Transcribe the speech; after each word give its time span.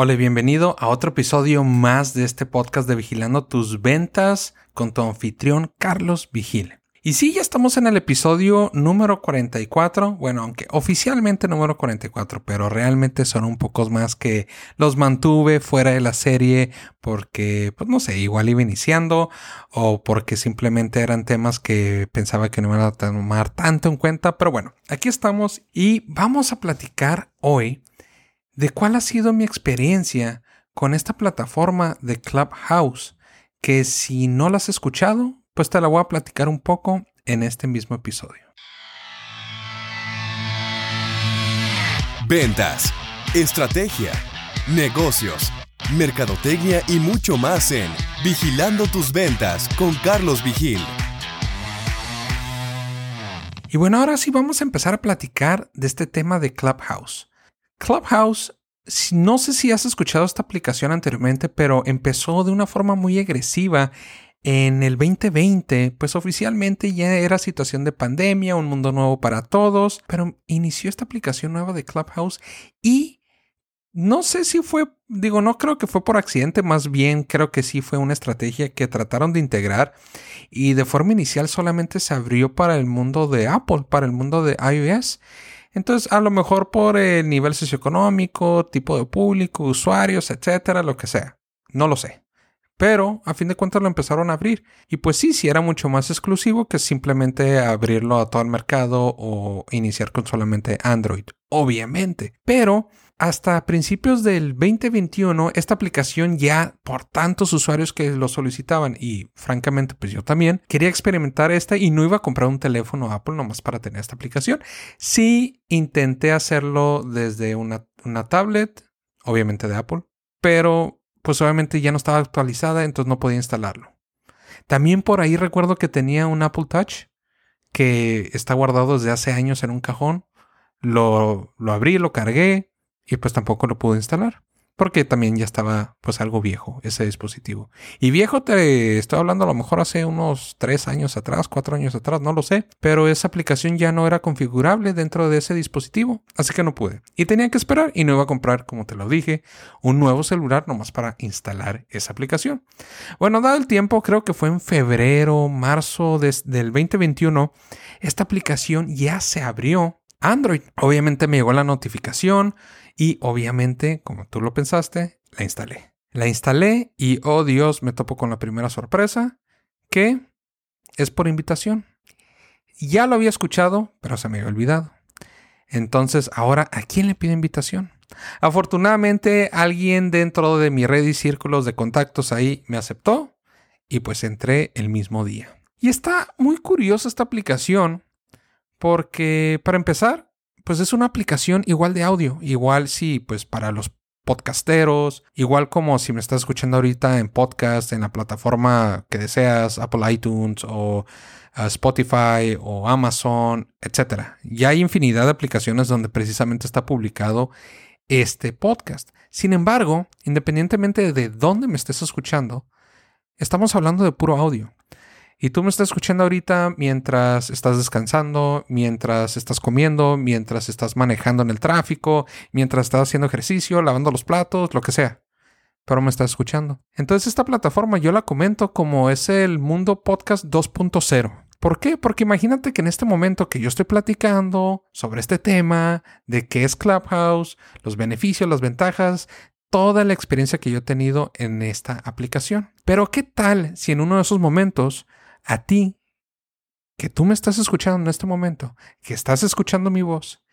Hola 0.00 0.12
y 0.12 0.16
bienvenido 0.16 0.76
a 0.78 0.86
otro 0.86 1.10
episodio 1.10 1.64
más 1.64 2.14
de 2.14 2.22
este 2.22 2.46
podcast 2.46 2.88
de 2.88 2.94
Vigilando 2.94 3.46
tus 3.46 3.82
ventas 3.82 4.54
con 4.72 4.94
tu 4.94 5.02
anfitrión 5.02 5.72
Carlos 5.76 6.28
Vigil. 6.32 6.74
Y 7.02 7.14
sí, 7.14 7.32
ya 7.32 7.40
estamos 7.40 7.76
en 7.78 7.88
el 7.88 7.96
episodio 7.96 8.70
número 8.74 9.20
44, 9.20 10.12
bueno, 10.12 10.42
aunque 10.42 10.68
oficialmente 10.70 11.48
número 11.48 11.76
44, 11.76 12.44
pero 12.44 12.68
realmente 12.68 13.24
son 13.24 13.42
un 13.42 13.58
poco 13.58 13.90
más 13.90 14.14
que 14.14 14.46
los 14.76 14.96
mantuve 14.96 15.58
fuera 15.58 15.90
de 15.90 16.00
la 16.00 16.12
serie 16.12 16.70
porque, 17.00 17.74
pues 17.76 17.90
no 17.90 17.98
sé, 17.98 18.18
igual 18.18 18.48
iba 18.48 18.62
iniciando 18.62 19.30
o 19.72 20.04
porque 20.04 20.36
simplemente 20.36 21.00
eran 21.00 21.24
temas 21.24 21.58
que 21.58 22.06
pensaba 22.12 22.52
que 22.52 22.62
no 22.62 22.68
iban 22.68 22.82
a 22.82 22.92
tomar 22.92 23.50
tanto 23.50 23.88
en 23.88 23.96
cuenta, 23.96 24.38
pero 24.38 24.52
bueno, 24.52 24.74
aquí 24.88 25.08
estamos 25.08 25.62
y 25.72 26.04
vamos 26.06 26.52
a 26.52 26.60
platicar 26.60 27.32
hoy 27.40 27.82
de 28.58 28.70
cuál 28.70 28.96
ha 28.96 29.00
sido 29.00 29.32
mi 29.32 29.44
experiencia 29.44 30.42
con 30.74 30.92
esta 30.92 31.16
plataforma 31.16 31.96
de 32.00 32.20
Clubhouse, 32.20 33.16
que 33.60 33.84
si 33.84 34.26
no 34.26 34.50
la 34.50 34.56
has 34.56 34.68
escuchado, 34.68 35.40
pues 35.54 35.70
te 35.70 35.80
la 35.80 35.86
voy 35.86 36.00
a 36.00 36.08
platicar 36.08 36.48
un 36.48 36.58
poco 36.58 37.04
en 37.24 37.44
este 37.44 37.68
mismo 37.68 37.94
episodio. 37.94 38.42
Ventas, 42.26 42.92
estrategia, 43.32 44.10
negocios, 44.66 45.52
mercadotecnia 45.96 46.82
y 46.88 46.98
mucho 46.98 47.38
más 47.38 47.70
en 47.70 47.88
Vigilando 48.24 48.88
tus 48.88 49.12
ventas 49.12 49.68
con 49.78 49.94
Carlos 50.02 50.42
Vigil. 50.42 50.80
Y 53.68 53.76
bueno, 53.76 54.00
ahora 54.00 54.16
sí 54.16 54.32
vamos 54.32 54.60
a 54.60 54.64
empezar 54.64 54.94
a 54.94 55.00
platicar 55.00 55.70
de 55.74 55.86
este 55.86 56.08
tema 56.08 56.40
de 56.40 56.52
Clubhouse. 56.52 57.28
Clubhouse, 57.78 58.54
no 59.12 59.38
sé 59.38 59.52
si 59.52 59.72
has 59.72 59.86
escuchado 59.86 60.24
esta 60.24 60.42
aplicación 60.42 60.92
anteriormente, 60.92 61.48
pero 61.48 61.82
empezó 61.86 62.44
de 62.44 62.52
una 62.52 62.66
forma 62.66 62.94
muy 62.94 63.18
agresiva 63.18 63.92
en 64.42 64.82
el 64.82 64.96
2020, 64.96 65.96
pues 65.98 66.14
oficialmente 66.14 66.94
ya 66.94 67.14
era 67.14 67.38
situación 67.38 67.84
de 67.84 67.92
pandemia, 67.92 68.56
un 68.56 68.66
mundo 68.66 68.92
nuevo 68.92 69.20
para 69.20 69.42
todos, 69.42 70.00
pero 70.06 70.38
inició 70.46 70.88
esta 70.88 71.04
aplicación 71.04 71.52
nueva 71.52 71.72
de 71.72 71.84
Clubhouse 71.84 72.40
y 72.80 73.20
no 73.92 74.22
sé 74.22 74.44
si 74.44 74.62
fue, 74.62 74.84
digo, 75.08 75.42
no 75.42 75.58
creo 75.58 75.76
que 75.76 75.86
fue 75.88 76.04
por 76.04 76.16
accidente, 76.16 76.62
más 76.62 76.90
bien 76.90 77.24
creo 77.24 77.50
que 77.50 77.62
sí 77.62 77.80
fue 77.80 77.98
una 77.98 78.12
estrategia 78.12 78.68
que 78.68 78.86
trataron 78.86 79.32
de 79.32 79.40
integrar 79.40 79.94
y 80.50 80.74
de 80.74 80.84
forma 80.84 81.12
inicial 81.12 81.48
solamente 81.48 81.98
se 81.98 82.14
abrió 82.14 82.54
para 82.54 82.76
el 82.76 82.86
mundo 82.86 83.26
de 83.26 83.48
Apple, 83.48 83.86
para 83.88 84.06
el 84.06 84.12
mundo 84.12 84.44
de 84.44 84.56
iOS. 84.60 85.20
Entonces, 85.72 86.10
a 86.12 86.20
lo 86.20 86.30
mejor 86.30 86.70
por 86.70 86.96
el 86.96 87.28
nivel 87.28 87.54
socioeconómico, 87.54 88.66
tipo 88.66 88.96
de 88.98 89.06
público, 89.06 89.64
usuarios, 89.64 90.30
etcétera, 90.30 90.82
lo 90.82 90.96
que 90.96 91.06
sea. 91.06 91.38
No 91.72 91.88
lo 91.88 91.96
sé. 91.96 92.24
Pero 92.78 93.20
a 93.24 93.34
fin 93.34 93.48
de 93.48 93.56
cuentas 93.56 93.82
lo 93.82 93.88
empezaron 93.88 94.30
a 94.30 94.34
abrir. 94.34 94.64
Y 94.88 94.98
pues 94.98 95.16
sí, 95.16 95.32
sí 95.32 95.48
era 95.48 95.60
mucho 95.60 95.88
más 95.88 96.10
exclusivo 96.10 96.68
que 96.68 96.78
simplemente 96.78 97.58
abrirlo 97.58 98.18
a 98.18 98.30
todo 98.30 98.40
el 98.40 98.48
mercado 98.48 99.14
o 99.18 99.64
iniciar 99.72 100.12
con 100.12 100.26
solamente 100.26 100.78
Android. 100.82 101.24
Obviamente. 101.50 102.34
Pero 102.44 102.88
hasta 103.18 103.66
principios 103.66 104.22
del 104.22 104.50
2021, 104.52 105.50
esta 105.54 105.74
aplicación 105.74 106.38
ya 106.38 106.76
por 106.84 107.04
tantos 107.04 107.52
usuarios 107.52 107.92
que 107.92 108.12
lo 108.12 108.28
solicitaban 108.28 108.96
y 108.98 109.28
francamente 109.34 109.96
pues 109.96 110.12
yo 110.12 110.22
también 110.22 110.62
quería 110.68 110.88
experimentar 110.88 111.50
esta 111.50 111.76
y 111.76 111.90
no 111.90 112.04
iba 112.04 112.18
a 112.18 112.22
comprar 112.22 112.48
un 112.48 112.60
teléfono 112.60 113.10
Apple 113.10 113.34
nomás 113.34 113.60
para 113.60 113.80
tener 113.80 114.00
esta 114.00 114.14
aplicación. 114.14 114.62
Sí 114.98 115.64
intenté 115.68 116.30
hacerlo 116.30 117.02
desde 117.02 117.56
una, 117.56 117.88
una 118.04 118.24
tablet, 118.28 118.84
obviamente 119.24 119.66
de 119.66 119.74
Apple, 119.74 120.04
pero 120.40 121.02
pues 121.22 121.42
obviamente 121.42 121.80
ya 121.80 121.90
no 121.90 121.96
estaba 121.96 122.18
actualizada, 122.18 122.84
entonces 122.84 123.08
no 123.08 123.18
podía 123.18 123.36
instalarlo. 123.36 123.98
También 124.68 125.02
por 125.02 125.20
ahí 125.20 125.36
recuerdo 125.36 125.74
que 125.74 125.88
tenía 125.88 126.28
un 126.28 126.42
Apple 126.42 126.66
Touch 126.68 127.06
que 127.72 128.30
está 128.32 128.54
guardado 128.54 128.94
desde 128.96 129.10
hace 129.10 129.32
años 129.32 129.64
en 129.64 129.70
un 129.70 129.80
cajón. 129.80 130.24
Lo, 130.80 131.54
lo 131.58 131.72
abrí, 131.72 131.98
lo 131.98 132.12
cargué 132.12 132.68
y 133.08 133.16
pues 133.16 133.32
tampoco 133.32 133.66
lo 133.66 133.78
pude 133.78 133.96
instalar 133.96 134.42
porque 134.78 135.04
también 135.04 135.36
ya 135.36 135.44
estaba 135.44 135.96
pues 136.00 136.20
algo 136.20 136.40
viejo 136.40 136.78
ese 136.84 137.04
dispositivo. 137.04 137.68
Y 137.98 138.12
viejo 138.12 138.44
te 138.44 138.96
estoy 138.96 139.18
hablando 139.18 139.42
a 139.42 139.48
lo 139.48 139.54
mejor 139.54 139.80
hace 139.80 140.04
unos 140.04 140.54
tres 140.56 140.86
años 140.86 141.16
atrás, 141.16 141.48
cuatro 141.48 141.74
años 141.74 141.96
atrás, 141.96 142.20
no 142.20 142.32
lo 142.32 142.44
sé, 142.44 142.68
pero 142.78 143.08
esa 143.08 143.26
aplicación 143.26 143.76
ya 143.76 143.90
no 143.90 144.06
era 144.06 144.20
configurable 144.20 144.92
dentro 144.92 145.28
de 145.28 145.38
ese 145.38 145.52
dispositivo, 145.52 146.22
así 146.36 146.54
que 146.54 146.62
no 146.62 146.76
pude. 146.76 147.02
Y 147.16 147.24
tenía 147.24 147.50
que 147.50 147.58
esperar 147.58 147.90
y 147.92 148.04
no 148.04 148.12
iba 148.12 148.22
a 148.22 148.26
comprar, 148.26 148.66
como 148.66 148.86
te 148.86 148.94
lo 148.94 149.08
dije, 149.08 149.42
un 149.82 149.98
nuevo 149.98 150.22
celular 150.22 150.68
nomás 150.68 150.92
para 150.92 151.16
instalar 151.18 151.84
esa 151.90 152.12
aplicación. 152.12 152.62
Bueno, 153.18 153.40
dado 153.40 153.56
el 153.56 153.66
tiempo, 153.66 154.00
creo 154.00 154.22
que 154.22 154.32
fue 154.32 154.48
en 154.48 154.60
febrero, 154.60 155.48
marzo 155.48 156.20
del 156.20 156.70
2021, 156.72 157.52
esta 157.98 158.22
aplicación 158.22 158.94
ya 158.94 159.18
se 159.18 159.42
abrió 159.42 160.00
Android. 160.20 160.62
Obviamente 160.76 161.26
me 161.26 161.38
llegó 161.38 161.52
la 161.52 161.64
notificación 161.64 162.54
y 162.98 163.16
obviamente, 163.22 164.02
como 164.02 164.26
tú 164.26 164.40
lo 164.40 164.52
pensaste, 164.52 165.20
la 165.30 165.44
instalé. 165.44 165.94
La 166.10 166.26
instalé 166.26 166.92
y, 166.96 167.20
oh 167.22 167.44
Dios, 167.44 167.84
me 167.84 167.92
topo 167.92 168.16
con 168.16 168.28
la 168.28 168.40
primera 168.40 168.68
sorpresa, 168.70 169.38
que 169.88 170.20
es 170.96 171.12
por 171.12 171.28
invitación. 171.28 171.86
Ya 172.80 173.06
lo 173.06 173.14
había 173.14 173.28
escuchado, 173.28 173.94
pero 174.00 174.16
se 174.16 174.28
me 174.28 174.38
había 174.38 174.48
olvidado. 174.48 174.92
Entonces, 175.68 176.28
ahora, 176.34 176.68
¿a 176.72 176.82
quién 176.82 177.06
le 177.06 177.14
pido 177.14 177.32
invitación? 177.32 177.92
Afortunadamente, 178.40 179.48
alguien 179.52 180.10
dentro 180.10 180.58
de 180.58 180.70
mi 180.70 180.84
red 180.84 181.04
y 181.04 181.14
círculos 181.14 181.64
de 181.64 181.76
contactos 181.76 182.32
ahí 182.32 182.64
me 182.66 182.78
aceptó 182.78 183.38
y 183.88 184.00
pues 184.00 184.24
entré 184.24 184.72
el 184.74 184.88
mismo 184.88 185.24
día. 185.24 185.62
Y 185.78 185.88
está 185.88 186.34
muy 186.36 186.56
curiosa 186.56 187.06
esta 187.06 187.22
aplicación 187.22 188.02
porque, 188.78 189.60
para 189.62 189.76
empezar, 189.76 190.27
pues 190.68 190.80
es 190.80 190.92
una 190.92 191.06
aplicación 191.06 191.62
igual 191.64 191.94
de 191.94 192.02
audio, 192.02 192.36
igual 192.42 192.88
si 192.88 193.20
pues 193.20 193.46
para 193.46 193.72
los 193.72 193.90
podcasteros, 194.26 195.24
igual 195.32 195.70
como 195.70 195.98
si 195.98 196.12
me 196.12 196.20
estás 196.20 196.42
escuchando 196.42 196.76
ahorita 196.76 197.20
en 197.20 197.30
podcast, 197.30 197.94
en 197.94 198.02
la 198.02 198.12
plataforma 198.12 199.06
que 199.08 199.16
deseas, 199.16 199.78
Apple 199.78 200.12
iTunes 200.12 200.64
o 200.64 201.06
uh, 201.56 201.62
Spotify 201.68 202.58
o 202.60 202.86
Amazon, 202.86 203.72
etc. 203.80 204.34
Ya 204.42 204.68
hay 204.68 204.82
infinidad 204.82 205.24
de 205.24 205.30
aplicaciones 205.30 205.88
donde 205.88 206.10
precisamente 206.10 206.66
está 206.66 206.84
publicado 206.84 207.48
este 208.08 208.52
podcast. 208.52 209.08
Sin 209.30 209.54
embargo, 209.54 210.06
independientemente 210.24 211.14
de 211.14 211.30
dónde 211.30 211.66
me 211.66 211.76
estés 211.76 212.02
escuchando, 212.02 212.66
estamos 213.38 213.74
hablando 213.74 214.04
de 214.04 214.12
puro 214.12 214.36
audio. 214.36 214.74
Y 215.40 215.50
tú 215.50 215.62
me 215.62 215.68
estás 215.68 215.88
escuchando 215.88 216.24
ahorita 216.24 216.74
mientras 216.76 217.50
estás 217.50 217.76
descansando, 217.76 218.64
mientras 218.68 219.36
estás 219.36 219.60
comiendo, 219.60 220.16
mientras 220.16 220.68
estás 220.68 220.96
manejando 220.96 221.44
en 221.44 221.50
el 221.50 221.60
tráfico, 221.60 222.26
mientras 222.50 222.86
estás 222.86 223.02
haciendo 223.02 223.28
ejercicio, 223.28 223.80
lavando 223.80 224.10
los 224.10 224.24
platos, 224.24 224.74
lo 224.74 224.80
que 224.80 224.90
sea. 224.90 225.22
Pero 225.84 226.02
me 226.02 226.10
estás 226.10 226.32
escuchando. 226.32 226.80
Entonces 226.94 227.28
esta 227.28 227.44
plataforma 227.44 227.98
yo 227.98 228.10
la 228.10 228.22
comento 228.22 228.72
como 228.72 229.10
es 229.10 229.28
el 229.28 229.60
mundo 229.60 230.02
podcast 230.02 230.44
2.0. 230.46 231.44
¿Por 231.60 231.78
qué? 231.78 231.96
Porque 231.96 232.24
imagínate 232.24 232.72
que 232.72 232.80
en 232.80 232.88
este 232.88 233.04
momento 233.04 233.48
que 233.48 233.60
yo 233.60 233.68
estoy 233.68 233.84
platicando 233.84 234.86
sobre 234.92 235.20
este 235.20 235.38
tema, 235.38 236.02
de 236.26 236.48
qué 236.48 236.64
es 236.64 236.74
Clubhouse, 236.74 237.58
los 237.84 237.96
beneficios, 237.96 238.50
las 238.50 238.60
ventajas, 238.60 239.28
toda 239.70 240.04
la 240.04 240.14
experiencia 240.14 240.58
que 240.58 240.70
yo 240.70 240.78
he 240.78 240.82
tenido 240.82 241.30
en 241.34 241.62
esta 241.62 242.00
aplicación. 242.04 242.70
Pero 242.84 243.10
¿qué 243.10 243.22
tal 243.22 243.76
si 243.76 243.92
en 243.92 244.00
uno 244.00 244.16
de 244.16 244.22
esos 244.22 244.40
momentos 244.40 245.06
a 245.48 245.64
ti, 245.64 245.98
que 246.98 247.08
tú 247.08 247.24
me 247.24 247.34
estás 247.34 247.58
escuchando 247.58 248.00
en 248.00 248.08
este 248.08 248.26
momento, 248.26 248.76
que 249.02 249.14
estás 249.14 249.42
escuchando 249.42 249.90
mi 249.90 250.02
voz, 250.02 250.44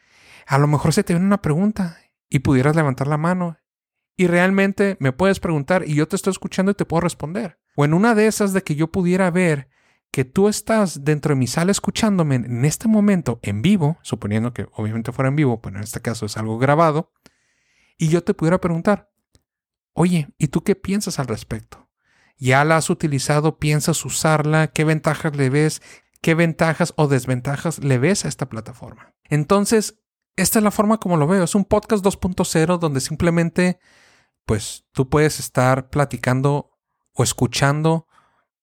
a 0.48 0.58
lo 0.58 0.68
mejor 0.68 0.94
se 0.94 1.04
te 1.04 1.14
viene 1.14 1.26
una 1.26 1.42
pregunta 1.42 1.98
y 2.30 2.40
pudieras 2.40 2.76
levantar 2.76 3.08
la 3.08 3.18
mano 3.18 3.58
y 4.16 4.28
realmente 4.28 4.96
me 5.02 5.12
puedes 5.12 5.40
preguntar 5.40 5.84
y 5.86 5.96
yo 5.96 6.08
te 6.08 6.16
estoy 6.16 6.32
escuchando 6.32 6.72
y 6.72 6.76
te 6.76 6.86
puedo 6.86 7.02
responder. 7.02 7.60
O 7.76 7.84
en 7.84 7.94
una 7.94 8.16
de 8.16 8.28
esas 8.28 8.54
de 8.54 8.64
que 8.64 8.76
yo 8.76 8.92
pudiera 8.92 9.30
ver 9.32 9.68
que 10.12 10.24
tú 10.24 10.48
estás 10.48 11.04
dentro 11.04 11.34
de 11.34 11.40
mi 11.40 11.48
sala 11.48 11.72
escuchándome 11.72 12.36
en 12.36 12.64
este 12.64 12.88
momento 12.88 13.40
en 13.42 13.62
vivo, 13.62 13.98
suponiendo 14.02 14.54
que 14.54 14.68
obviamente 14.72 15.12
fuera 15.12 15.28
en 15.28 15.36
vivo, 15.36 15.62
pero 15.62 15.76
en 15.76 15.84
este 15.84 16.00
caso 16.00 16.26
es 16.26 16.38
algo 16.38 16.58
grabado, 16.58 17.12
y 17.98 18.08
yo 18.08 18.24
te 18.24 18.34
pudiera 18.34 18.62
preguntar, 18.62 19.12
oye, 19.92 20.30
¿y 20.38 20.48
tú 20.48 20.64
qué 20.64 20.76
piensas 20.76 21.20
al 21.20 21.28
respecto? 21.28 21.85
Ya 22.38 22.64
la 22.66 22.78
has 22.78 22.90
utilizado, 22.90 23.58
piensas 23.58 24.04
usarla, 24.06 24.68
qué 24.68 24.84
ventajas 24.84 25.36
le 25.36 25.50
ves, 25.50 25.82
qué 26.22 26.36
ventajas 26.36 26.94
o 26.98 27.08
desventajas 27.08 27.84
le 27.84 27.98
ves 27.98 28.26
a 28.26 28.28
esta 28.28 28.50
plataforma. 28.50 29.14
Entonces, 29.26 30.00
esta 30.36 30.60
es 30.60 30.64
la 30.64 30.72
forma 30.72 31.00
como 31.00 31.18
lo 31.18 31.28
veo. 31.28 31.44
Es 31.44 31.56
un 31.56 31.66
podcast 31.66 32.04
2.0 32.04 32.78
donde 32.78 33.00
simplemente, 33.00 33.80
pues, 34.46 34.86
tú 34.92 35.10
puedes 35.10 35.40
estar 35.40 35.90
platicando 35.90 36.72
o 37.14 37.24
escuchando 37.24 38.08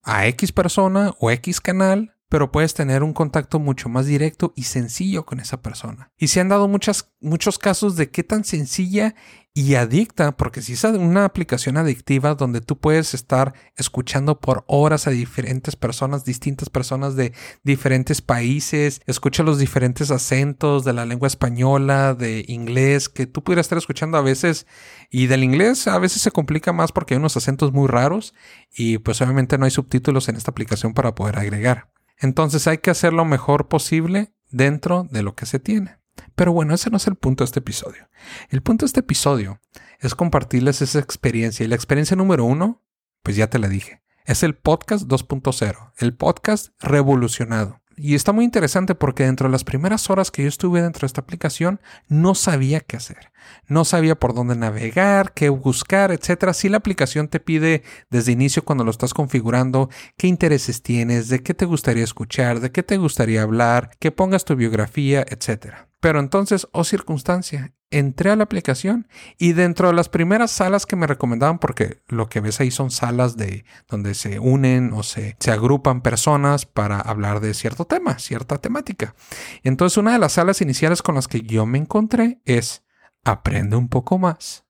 a 0.02 0.26
X 0.26 0.52
persona 0.52 1.14
o 1.18 1.30
X 1.30 1.60
canal, 1.60 2.11
pero 2.32 2.50
puedes 2.50 2.72
tener 2.72 3.02
un 3.02 3.12
contacto 3.12 3.58
mucho 3.58 3.90
más 3.90 4.06
directo 4.06 4.54
y 4.56 4.62
sencillo 4.62 5.26
con 5.26 5.38
esa 5.38 5.60
persona. 5.60 6.10
Y 6.16 6.28
se 6.28 6.40
han 6.40 6.48
dado 6.48 6.66
muchas, 6.66 7.12
muchos 7.20 7.58
casos 7.58 7.94
de 7.94 8.08
qué 8.08 8.24
tan 8.24 8.44
sencilla 8.44 9.14
y 9.52 9.74
adicta, 9.74 10.34
porque 10.34 10.62
si 10.62 10.72
es 10.72 10.82
una 10.84 11.26
aplicación 11.26 11.76
adictiva 11.76 12.34
donde 12.34 12.62
tú 12.62 12.78
puedes 12.78 13.12
estar 13.12 13.52
escuchando 13.76 14.40
por 14.40 14.64
horas 14.66 15.06
a 15.06 15.10
diferentes 15.10 15.76
personas, 15.76 16.24
distintas 16.24 16.70
personas 16.70 17.16
de 17.16 17.34
diferentes 17.64 18.22
países, 18.22 19.02
escucha 19.04 19.42
los 19.42 19.58
diferentes 19.58 20.10
acentos 20.10 20.86
de 20.86 20.94
la 20.94 21.04
lengua 21.04 21.28
española, 21.28 22.14
de 22.14 22.46
inglés, 22.48 23.10
que 23.10 23.26
tú 23.26 23.44
pudieras 23.44 23.66
estar 23.66 23.76
escuchando 23.76 24.16
a 24.16 24.22
veces, 24.22 24.66
y 25.10 25.26
del 25.26 25.44
inglés 25.44 25.86
a 25.86 25.98
veces 25.98 26.22
se 26.22 26.30
complica 26.30 26.72
más 26.72 26.92
porque 26.92 27.12
hay 27.12 27.18
unos 27.18 27.36
acentos 27.36 27.74
muy 27.74 27.88
raros 27.88 28.32
y 28.74 28.96
pues 28.96 29.20
obviamente 29.20 29.58
no 29.58 29.66
hay 29.66 29.70
subtítulos 29.70 30.30
en 30.30 30.36
esta 30.36 30.50
aplicación 30.50 30.94
para 30.94 31.14
poder 31.14 31.38
agregar. 31.38 31.92
Entonces 32.22 32.66
hay 32.66 32.78
que 32.78 32.90
hacer 32.90 33.12
lo 33.12 33.24
mejor 33.24 33.68
posible 33.68 34.32
dentro 34.48 35.06
de 35.10 35.22
lo 35.22 35.34
que 35.34 35.44
se 35.44 35.58
tiene. 35.58 35.98
Pero 36.34 36.52
bueno, 36.52 36.74
ese 36.74 36.88
no 36.88 36.96
es 36.96 37.06
el 37.08 37.16
punto 37.16 37.42
de 37.42 37.46
este 37.46 37.58
episodio. 37.58 38.08
El 38.48 38.62
punto 38.62 38.84
de 38.84 38.88
este 38.88 39.00
episodio 39.00 39.60
es 39.98 40.14
compartirles 40.14 40.80
esa 40.82 41.00
experiencia. 41.00 41.64
Y 41.64 41.68
la 41.68 41.74
experiencia 41.74 42.16
número 42.16 42.44
uno, 42.44 42.82
pues 43.22 43.36
ya 43.36 43.48
te 43.48 43.58
la 43.58 43.68
dije, 43.68 44.02
es 44.24 44.44
el 44.44 44.54
podcast 44.54 45.06
2.0, 45.06 45.92
el 45.98 46.14
podcast 46.14 46.68
revolucionado. 46.80 47.81
Y 47.96 48.14
está 48.14 48.32
muy 48.32 48.44
interesante 48.44 48.94
porque 48.94 49.24
dentro 49.24 49.48
de 49.48 49.52
las 49.52 49.64
primeras 49.64 50.10
horas 50.10 50.30
que 50.30 50.42
yo 50.42 50.48
estuve 50.48 50.82
dentro 50.82 51.00
de 51.00 51.06
esta 51.06 51.20
aplicación, 51.20 51.80
no 52.08 52.34
sabía 52.34 52.80
qué 52.80 52.96
hacer. 52.96 53.32
No 53.66 53.84
sabía 53.84 54.18
por 54.18 54.34
dónde 54.34 54.56
navegar, 54.56 55.32
qué 55.34 55.48
buscar, 55.48 56.12
etc. 56.12 56.52
Si 56.52 56.68
la 56.68 56.78
aplicación 56.78 57.28
te 57.28 57.40
pide 57.40 57.82
desde 58.10 58.32
inicio 58.32 58.64
cuando 58.64 58.84
lo 58.84 58.90
estás 58.90 59.14
configurando 59.14 59.90
qué 60.16 60.26
intereses 60.26 60.82
tienes, 60.82 61.28
de 61.28 61.42
qué 61.42 61.54
te 61.54 61.64
gustaría 61.64 62.04
escuchar, 62.04 62.60
de 62.60 62.70
qué 62.70 62.82
te 62.82 62.96
gustaría 62.96 63.42
hablar, 63.42 63.90
que 63.98 64.12
pongas 64.12 64.44
tu 64.44 64.56
biografía, 64.56 65.24
etc. 65.28 65.74
Pero 66.00 66.20
entonces, 66.20 66.66
oh 66.72 66.84
circunstancia, 66.84 67.72
entré 67.92 68.30
a 68.30 68.36
la 68.36 68.44
aplicación 68.44 69.06
y 69.38 69.52
dentro 69.52 69.88
de 69.88 69.94
las 69.94 70.08
primeras 70.08 70.50
salas 70.50 70.86
que 70.86 70.96
me 70.96 71.06
recomendaban, 71.06 71.58
porque 71.58 72.02
lo 72.08 72.28
que 72.28 72.40
ves 72.40 72.60
ahí 72.60 72.70
son 72.70 72.90
salas 72.90 73.36
de 73.36 73.64
donde 73.88 74.14
se 74.14 74.38
unen 74.38 74.92
o 74.92 75.02
se, 75.02 75.36
se 75.38 75.50
agrupan 75.52 76.00
personas 76.00 76.66
para 76.66 77.00
hablar 77.00 77.40
de 77.40 77.54
cierto 77.54 77.84
tema, 77.84 78.18
cierta 78.18 78.58
temática. 78.58 79.14
Entonces, 79.62 79.96
una 79.98 80.12
de 80.12 80.18
las 80.18 80.32
salas 80.32 80.60
iniciales 80.60 81.02
con 81.02 81.14
las 81.14 81.28
que 81.28 81.42
yo 81.42 81.66
me 81.66 81.78
encontré 81.78 82.40
es 82.44 82.82
aprende 83.24 83.76
un 83.76 83.88
poco 83.88 84.18
más 84.18 84.64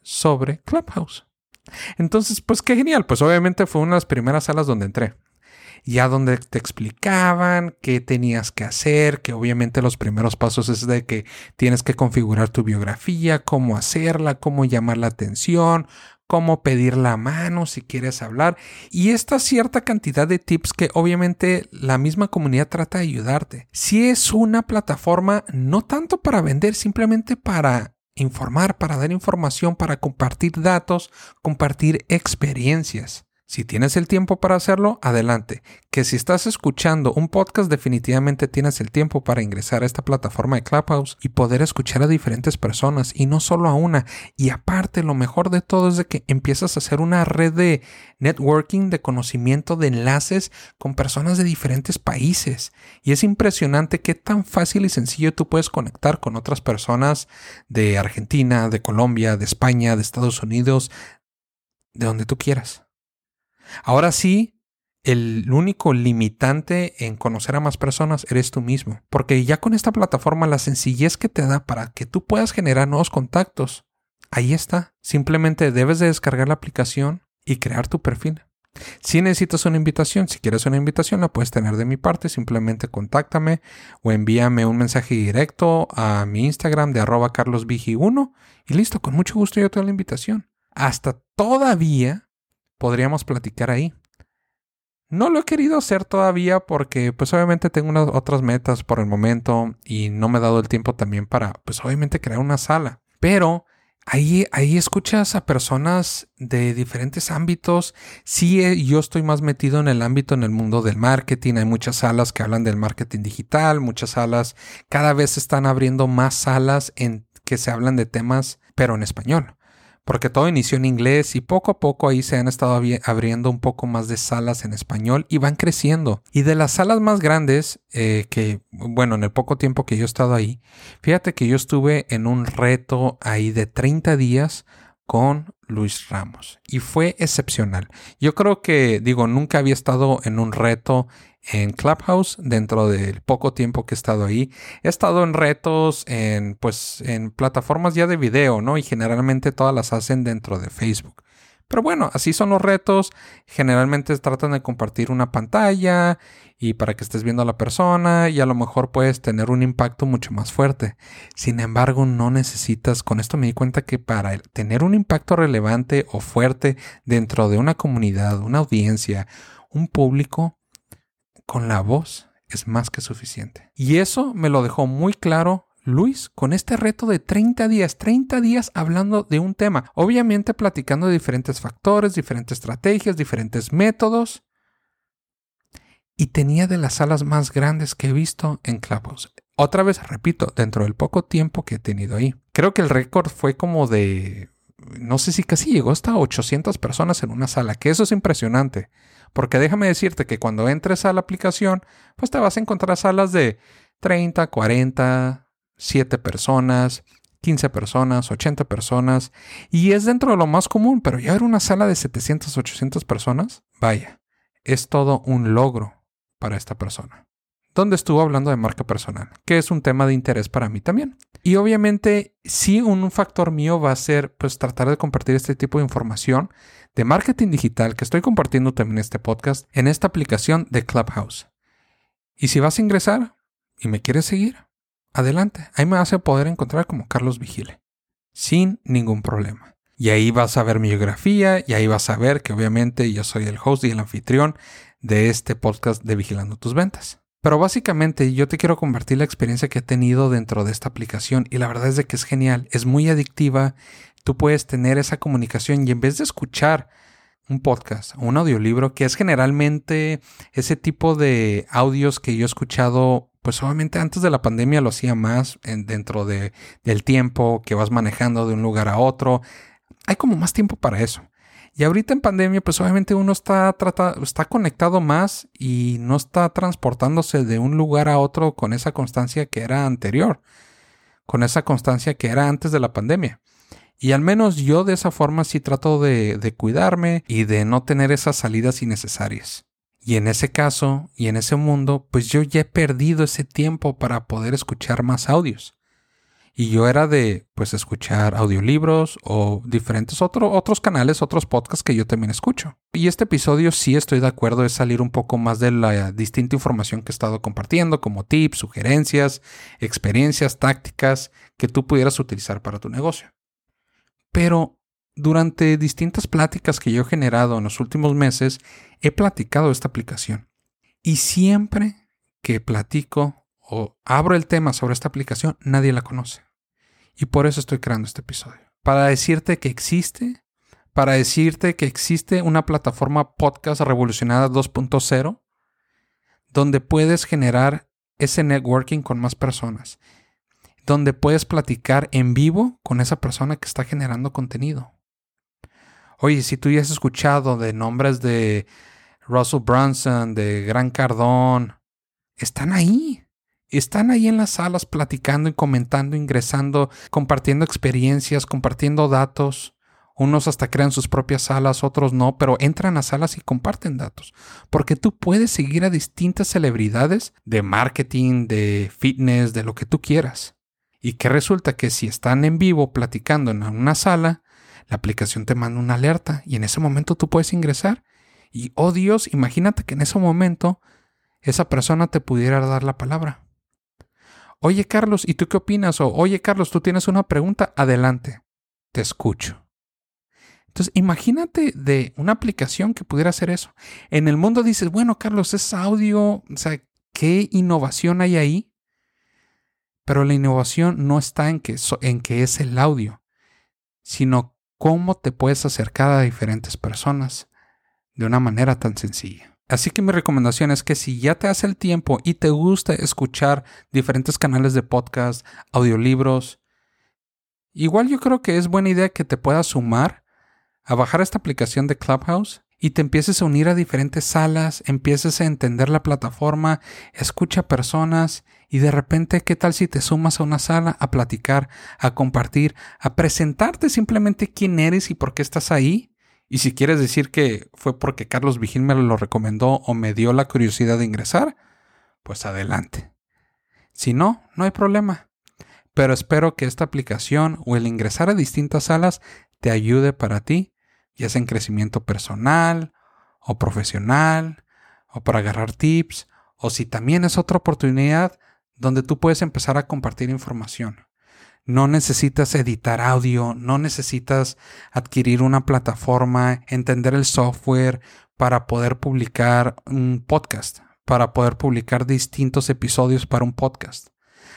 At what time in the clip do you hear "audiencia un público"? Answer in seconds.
168.58-170.58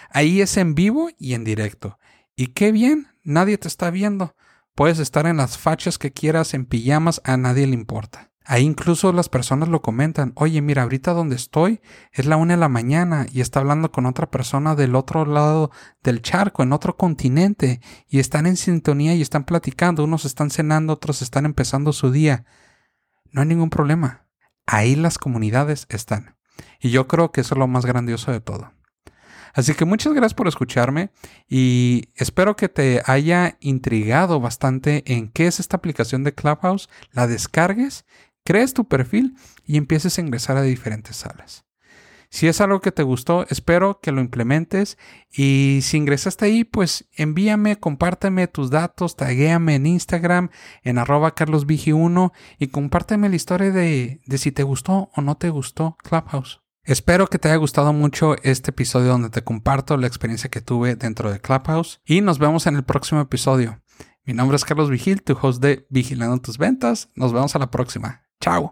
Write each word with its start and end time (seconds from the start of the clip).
Ahí 0.10 0.40
es 0.40 0.56
en 0.56 0.74
vivo 0.74 1.10
y 1.18 1.34
en 1.34 1.44
directo. 1.44 2.00
Y 2.38 2.54
qué 2.54 2.72
bien, 2.72 3.08
nadie 3.24 3.58
te 3.58 3.68
está 3.68 3.92
viendo. 3.92 4.38
Puedes 4.74 5.00
estar 5.00 5.28
en 5.28 5.36
las 5.36 5.58
fachas 5.58 5.98
que 5.98 6.14
quieras, 6.14 6.54
en 6.54 6.66
pijamas, 6.66 7.20
a 7.26 7.36
nadie 7.36 7.68
le 7.68 7.74
importa. 7.74 8.31
Ahí 8.44 8.64
incluso 8.64 9.14
las 9.14 9.30
personas 9.30 9.70
lo 9.70 9.82
comentan, 9.84 10.34
oye, 10.36 10.62
mira, 10.62 10.82
ahorita 10.82 11.14
donde 11.14 11.36
estoy 11.36 11.80
es 12.12 12.26
la 12.26 12.38
una 12.38 12.56
de 12.56 12.60
la 12.60 12.70
mañana 12.70 13.28
y 13.32 13.42
está 13.42 13.60
hablando 13.60 13.92
con 13.92 14.08
otra 14.08 14.32
persona 14.32 14.76
del 14.76 14.96
otro 14.96 15.26
lado 15.26 15.70
del 16.02 16.24
charco, 16.24 16.64
en 16.64 16.74
otro 16.74 16.98
continente, 16.98 17.82
y 18.08 18.20
están 18.20 18.48
en 18.48 18.58
sintonía 18.58 19.14
y 19.14 19.22
están 19.22 19.44
platicando, 19.44 20.04
unos 20.04 20.26
están 20.26 20.50
cenando, 20.50 20.94
otros 20.94 21.22
están 21.22 21.46
empezando 21.46 21.94
su 21.94 22.12
día. 22.12 22.46
No 23.32 23.42
hay 23.42 23.48
ningún 23.48 23.70
problema. 23.70 24.26
Ahí 24.66 24.96
las 24.96 25.20
comunidades 25.20 25.86
están. 25.90 26.36
Y 26.80 26.90
yo 26.90 27.08
creo 27.08 27.32
que 27.32 27.42
eso 27.42 27.54
es 27.54 27.60
lo 27.60 27.68
más 27.68 27.86
grandioso 27.86 28.32
de 28.32 28.42
todo. 28.42 28.74
Así 29.54 29.74
que 29.74 29.86
muchas 29.86 30.14
gracias 30.14 30.34
por 30.34 30.48
escucharme 30.48 31.12
y 31.48 32.10
espero 32.16 32.56
que 32.56 32.70
te 32.70 33.02
haya 33.06 33.58
intrigado 33.60 34.40
bastante 34.40 35.04
en 35.06 35.30
qué 35.30 35.48
es 35.48 35.60
esta 35.60 35.78
aplicación 35.78 36.24
de 36.24 36.34
Clubhouse, 36.34 36.90
la 37.12 37.28
descargues 37.28 38.06
crees 38.44 38.74
tu 38.74 38.86
perfil 38.86 39.36
y 39.66 39.78
empieces 39.78 40.18
a 40.18 40.22
ingresar 40.22 40.58
a 40.58 40.62
diferentes 40.62 41.16
salas. 41.18 41.66
Si 42.30 42.48
es 42.48 42.62
algo 42.62 42.80
que 42.80 42.94
te 42.94 43.04
gustó, 43.04 43.46
espero 43.50 44.00
que 44.02 44.14
lo 44.14 44.22
implementes. 44.22 44.98
Y 45.30 45.80
si 45.82 45.98
ingresaste 45.98 46.46
ahí, 46.46 46.64
pues 46.64 47.06
envíame, 47.18 47.78
compárteme 47.78 48.48
tus 48.48 48.70
datos, 48.70 49.18
taguéame 49.18 49.76
en 49.76 49.86
Instagram, 49.86 50.50
en 50.82 50.98
arroba 50.98 51.36
carlosvigi1 51.36 52.32
y 52.58 52.68
compárteme 52.68 53.28
la 53.28 53.36
historia 53.36 53.72
de, 53.72 54.22
de 54.26 54.38
si 54.38 54.54
te 54.54 54.64
gustó 54.64 55.10
o 55.14 55.22
no 55.22 55.36
te 55.36 55.50
gustó 55.50 55.98
Clubhouse. 56.04 56.62
Espero 56.84 57.28
que 57.28 57.38
te 57.38 57.50
haya 57.50 57.58
gustado 57.58 57.92
mucho 57.92 58.38
este 58.44 58.72
episodio 58.72 59.10
donde 59.10 59.30
te 59.30 59.44
comparto 59.44 59.98
la 59.98 60.08
experiencia 60.08 60.50
que 60.50 60.62
tuve 60.62 60.96
dentro 60.96 61.32
de 61.32 61.42
Clubhouse 61.42 62.00
y 62.06 62.22
nos 62.22 62.40
vemos 62.40 62.66
en 62.66 62.78
el 62.78 62.84
próximo 62.84 63.20
episodio. 63.20 63.82
Mi 64.24 64.34
nombre 64.34 64.56
es 64.56 64.64
Carlos 64.64 64.90
Vigil, 64.90 65.22
tu 65.22 65.38
host 65.40 65.62
de 65.62 65.86
Vigilando 65.90 66.40
tus 66.40 66.58
ventas. 66.58 67.10
Nos 67.14 67.34
vemos 67.34 67.56
a 67.56 67.60
la 67.60 67.70
próxima. 67.72 68.31
Chao. 68.42 68.70